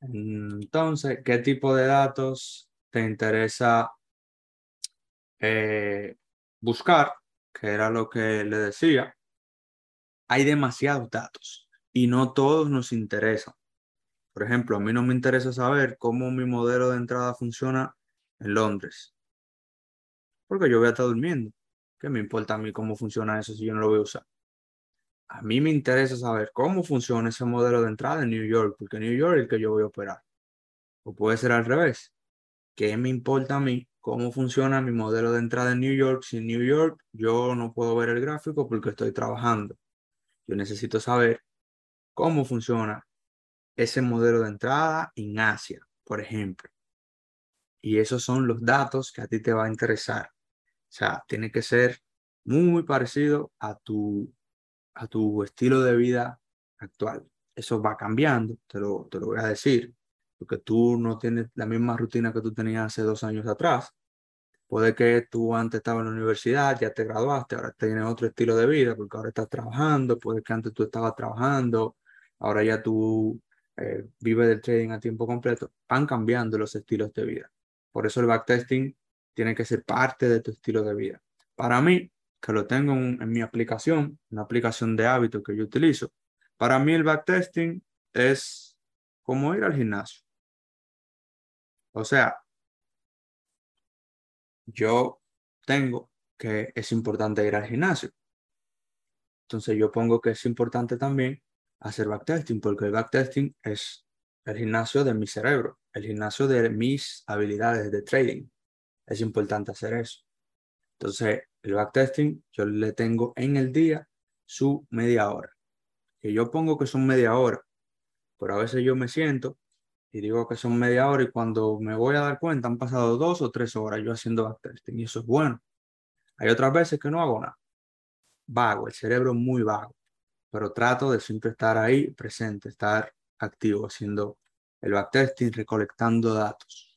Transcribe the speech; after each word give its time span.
Entonces, 0.00 1.20
¿qué 1.24 1.38
tipo 1.38 1.74
de 1.74 1.86
datos 1.86 2.70
te 2.90 3.00
interesa 3.00 3.90
eh, 5.38 6.16
buscar? 6.60 7.12
Que 7.52 7.68
era 7.68 7.90
lo 7.90 8.08
que 8.08 8.44
le 8.44 8.56
decía. 8.58 9.14
Hay 10.28 10.44
demasiados 10.44 11.10
datos 11.10 11.68
y 11.92 12.06
no 12.06 12.32
todos 12.32 12.70
nos 12.70 12.92
interesan. 12.92 13.54
Por 14.32 14.44
ejemplo, 14.44 14.76
a 14.76 14.80
mí 14.80 14.92
no 14.92 15.02
me 15.02 15.14
interesa 15.14 15.52
saber 15.52 15.96
cómo 15.98 16.30
mi 16.30 16.46
modelo 16.46 16.90
de 16.90 16.98
entrada 16.98 17.34
funciona 17.34 17.94
en 18.38 18.54
Londres. 18.54 19.14
Porque 20.46 20.70
yo 20.70 20.78
voy 20.78 20.88
a 20.88 20.90
estar 20.90 21.06
durmiendo. 21.06 21.50
¿Qué 21.98 22.08
me 22.08 22.20
importa 22.20 22.54
a 22.54 22.58
mí 22.58 22.72
cómo 22.72 22.96
funciona 22.96 23.38
eso 23.40 23.52
si 23.54 23.66
yo 23.66 23.74
no 23.74 23.80
lo 23.80 23.88
voy 23.88 23.98
a 23.98 24.02
usar? 24.02 24.24
A 25.30 25.42
mí 25.42 25.60
me 25.60 25.70
interesa 25.70 26.16
saber 26.16 26.50
cómo 26.52 26.82
funciona 26.82 27.28
ese 27.28 27.44
modelo 27.44 27.82
de 27.82 27.88
entrada 27.88 28.24
en 28.24 28.30
New 28.30 28.44
York, 28.44 28.74
porque 28.76 28.98
New 28.98 29.16
York 29.16 29.36
es 29.36 29.42
el 29.44 29.48
que 29.48 29.60
yo 29.60 29.70
voy 29.70 29.84
a 29.84 29.86
operar. 29.86 30.22
O 31.04 31.14
puede 31.14 31.36
ser 31.36 31.52
al 31.52 31.64
revés. 31.64 32.12
¿Qué 32.74 32.96
me 32.96 33.08
importa 33.10 33.56
a 33.56 33.60
mí 33.60 33.88
cómo 34.00 34.32
funciona 34.32 34.80
mi 34.80 34.90
modelo 34.90 35.30
de 35.30 35.38
entrada 35.38 35.72
en 35.72 35.80
New 35.80 35.94
York? 35.94 36.24
Si 36.24 36.38
en 36.38 36.48
New 36.48 36.64
York 36.64 37.00
yo 37.12 37.54
no 37.54 37.72
puedo 37.72 37.94
ver 37.94 38.08
el 38.08 38.20
gráfico 38.20 38.68
porque 38.68 38.90
estoy 38.90 39.12
trabajando. 39.12 39.76
Yo 40.48 40.56
necesito 40.56 40.98
saber 40.98 41.42
cómo 42.12 42.44
funciona 42.44 43.06
ese 43.76 44.02
modelo 44.02 44.40
de 44.40 44.48
entrada 44.48 45.12
en 45.14 45.38
Asia, 45.38 45.86
por 46.04 46.20
ejemplo. 46.20 46.68
Y 47.80 47.98
esos 47.98 48.24
son 48.24 48.48
los 48.48 48.64
datos 48.64 49.12
que 49.12 49.22
a 49.22 49.28
ti 49.28 49.40
te 49.40 49.52
va 49.52 49.66
a 49.66 49.68
interesar. 49.68 50.28
O 50.28 50.92
sea, 50.92 51.22
tiene 51.28 51.52
que 51.52 51.62
ser 51.62 52.00
muy 52.44 52.82
parecido 52.82 53.52
a 53.60 53.76
tu, 53.76 54.34
a 54.94 55.06
tu 55.06 55.42
estilo 55.42 55.82
de 55.82 55.96
vida 55.96 56.40
actual. 56.78 57.26
Eso 57.54 57.80
va 57.82 57.96
cambiando, 57.96 58.56
te 58.66 58.80
lo, 58.80 59.08
te 59.10 59.20
lo 59.20 59.26
voy 59.26 59.38
a 59.38 59.44
decir, 59.44 59.94
porque 60.38 60.58
tú 60.58 60.96
no 60.98 61.18
tienes 61.18 61.48
la 61.54 61.66
misma 61.66 61.96
rutina 61.96 62.32
que 62.32 62.40
tú 62.40 62.52
tenías 62.52 62.86
hace 62.86 63.02
dos 63.02 63.22
años 63.24 63.46
atrás. 63.46 63.92
Puede 64.66 64.94
que 64.94 65.26
tú 65.30 65.54
antes 65.54 65.78
estabas 65.78 66.02
en 66.02 66.06
la 66.06 66.12
universidad, 66.12 66.78
ya 66.80 66.92
te 66.94 67.04
graduaste, 67.04 67.56
ahora 67.56 67.72
tienes 67.76 68.04
otro 68.04 68.28
estilo 68.28 68.56
de 68.56 68.66
vida 68.66 68.96
porque 68.96 69.16
ahora 69.16 69.30
estás 69.30 69.48
trabajando, 69.48 70.18
puede 70.18 70.42
que 70.42 70.52
antes 70.52 70.72
tú 70.72 70.84
estabas 70.84 71.14
trabajando, 71.16 71.96
ahora 72.38 72.62
ya 72.62 72.82
tú 72.82 73.40
eh, 73.76 74.06
vives 74.20 74.48
del 74.48 74.60
trading 74.60 74.90
a 74.90 75.00
tiempo 75.00 75.26
completo. 75.26 75.72
Van 75.88 76.06
cambiando 76.06 76.56
los 76.58 76.74
estilos 76.74 77.12
de 77.12 77.24
vida. 77.24 77.52
Por 77.90 78.06
eso 78.06 78.20
el 78.20 78.26
backtesting 78.26 78.96
tiene 79.34 79.54
que 79.54 79.64
ser 79.64 79.84
parte 79.84 80.28
de 80.28 80.40
tu 80.40 80.50
estilo 80.52 80.82
de 80.82 80.94
vida. 80.94 81.22
Para 81.54 81.80
mí, 81.80 82.10
que 82.40 82.52
lo 82.52 82.66
tengo 82.66 82.92
en, 82.94 83.30
mi 83.30 83.42
aplicación, 83.42 84.18
una 84.30 84.42
aplicación 84.42 84.96
de 84.96 85.06
hábito 85.06 85.42
que 85.42 85.56
yo 85.56 85.64
utilizo, 85.64 86.12
para 86.56 86.78
mí 86.78 86.94
el 86.94 87.04
backtesting 87.04 87.82
es 88.12 88.76
como 89.22 89.54
ir 89.54 89.64
al 89.64 89.74
gimnasio. 89.74 90.22
O 91.92 92.04
sea, 92.04 92.36
yo 94.66 95.20
tengo 95.66 96.10
que 96.38 96.72
es 96.74 96.92
importante 96.92 97.46
ir 97.46 97.54
al 97.54 97.66
gimnasio. 97.66 98.10
Entonces 99.44 99.76
yo 99.76 99.90
pongo 99.90 100.20
que 100.20 100.30
es 100.30 100.44
importante 100.46 100.96
también 100.96 101.42
hacer 101.80 102.08
backtesting, 102.08 102.60
porque 102.60 102.86
el 102.86 102.92
backtesting 102.92 103.56
es 103.62 104.06
el 104.44 104.56
gimnasio 104.56 105.04
de 105.04 105.14
mi 105.14 105.26
cerebro, 105.26 105.78
el 105.92 106.06
gimnasio 106.06 106.46
de 106.46 106.70
mis 106.70 107.24
habilidades 107.26 107.90
de 107.90 108.02
trading. 108.02 108.48
Es 109.06 109.20
importante 109.20 109.72
hacer 109.72 109.94
eso. 109.94 110.20
Entonces, 111.00 111.44
el 111.62 111.74
backtesting 111.74 112.44
yo 112.52 112.66
le 112.66 112.92
tengo 112.92 113.32
en 113.36 113.56
el 113.56 113.72
día 113.72 114.06
su 114.44 114.86
media 114.90 115.30
hora. 115.30 115.50
Que 116.20 116.32
yo 116.32 116.50
pongo 116.50 116.78
que 116.78 116.86
son 116.86 117.06
media 117.06 117.36
hora, 117.36 117.62
pero 118.38 118.56
a 118.56 118.58
veces 118.58 118.84
yo 118.84 118.96
me 118.96 119.08
siento 119.08 119.58
y 120.12 120.20
digo 120.20 120.46
que 120.48 120.56
son 120.56 120.78
media 120.78 121.08
hora 121.08 121.22
y 121.24 121.30
cuando 121.30 121.78
me 121.80 121.96
voy 121.96 122.16
a 122.16 122.20
dar 122.20 122.38
cuenta 122.38 122.68
han 122.68 122.78
pasado 122.78 123.16
dos 123.16 123.42
o 123.42 123.50
tres 123.50 123.76
horas 123.76 124.00
yo 124.04 124.12
haciendo 124.12 124.44
backtesting 124.44 124.98
y 125.00 125.04
eso 125.04 125.20
es 125.20 125.26
bueno. 125.26 125.62
Hay 126.38 126.50
otras 126.50 126.72
veces 126.72 127.00
que 127.00 127.10
no 127.10 127.22
hago 127.22 127.40
nada. 127.40 127.58
Vago, 128.46 128.88
el 128.88 128.94
cerebro 128.94 129.34
muy 129.34 129.62
vago, 129.62 129.96
pero 130.50 130.72
trato 130.72 131.12
de 131.12 131.20
siempre 131.20 131.52
estar 131.52 131.78
ahí 131.78 132.10
presente, 132.12 132.68
estar 132.70 133.12
activo 133.38 133.86
haciendo 133.86 134.38
el 134.82 134.92
backtesting, 134.92 135.52
recolectando 135.52 136.34
datos. 136.34 136.89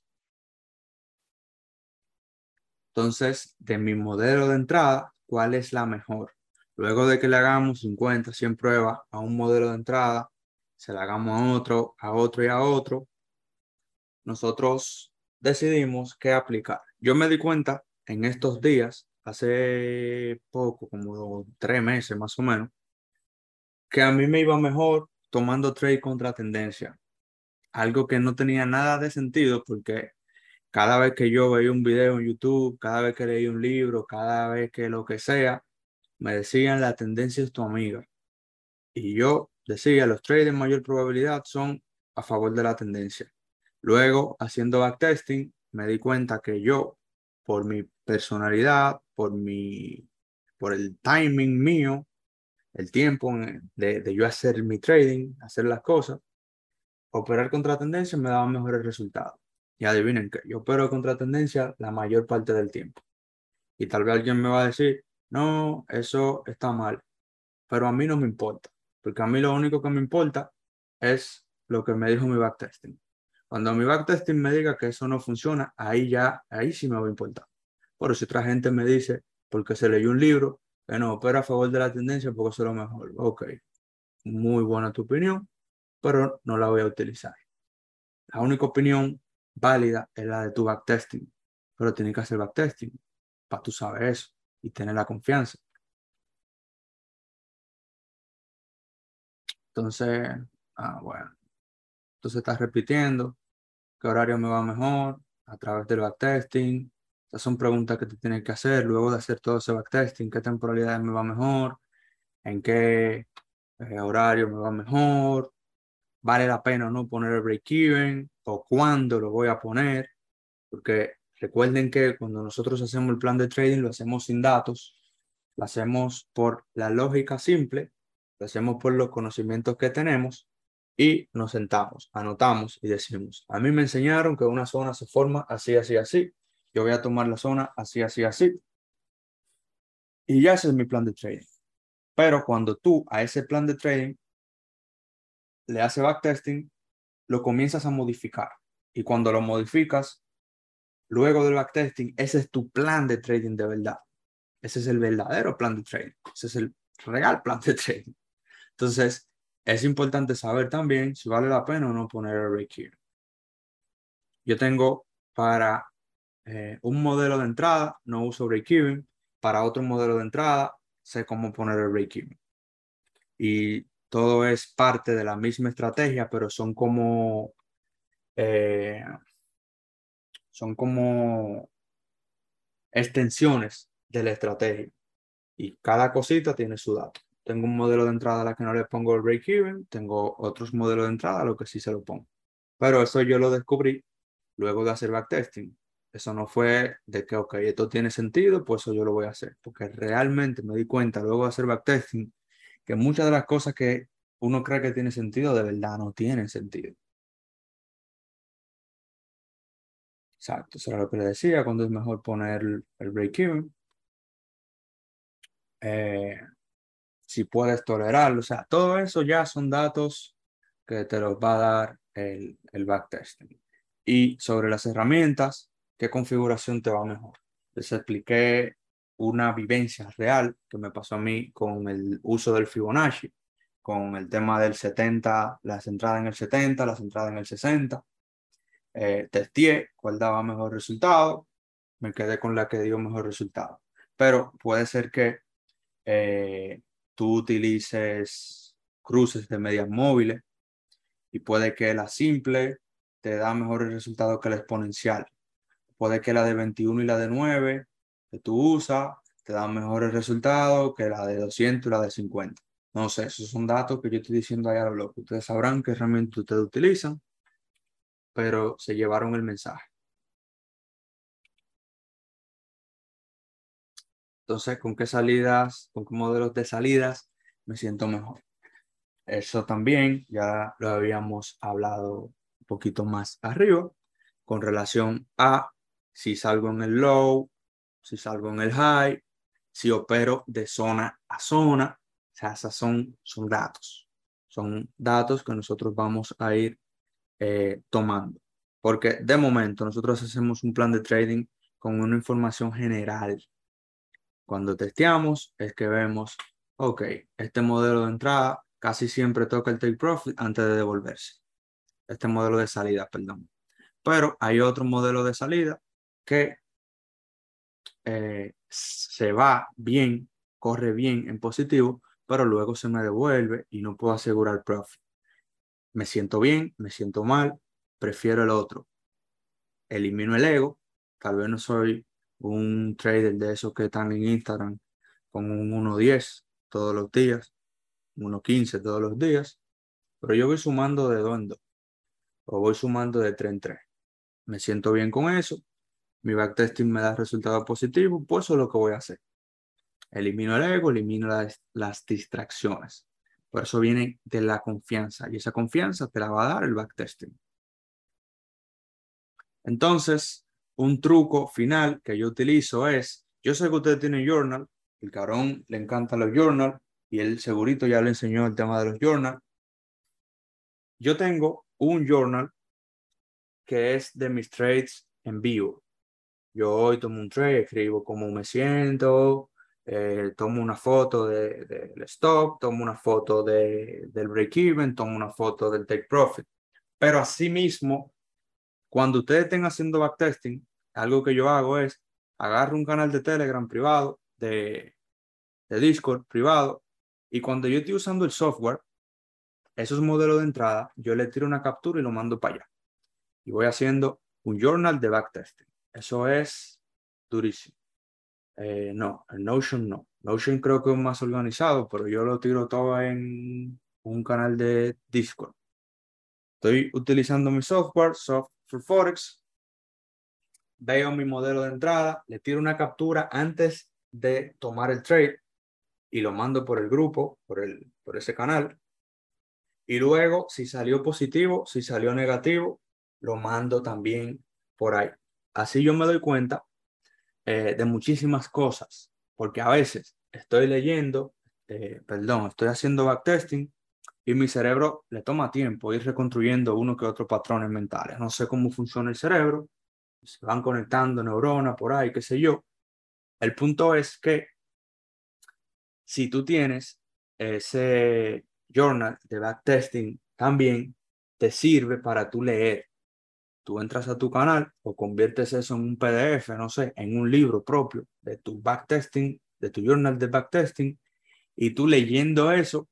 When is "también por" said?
433.82-434.96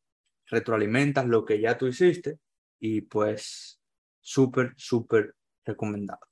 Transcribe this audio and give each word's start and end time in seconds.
retroalimentas 0.47 1.25
lo 1.27 1.45
que 1.45 1.59
ya 1.59 1.77
tú 1.77 1.87
hiciste 1.87 2.39
y 2.79 3.01
pues 3.01 3.79
súper, 4.19 4.73
súper 4.77 5.35
recomendado. 5.65 6.30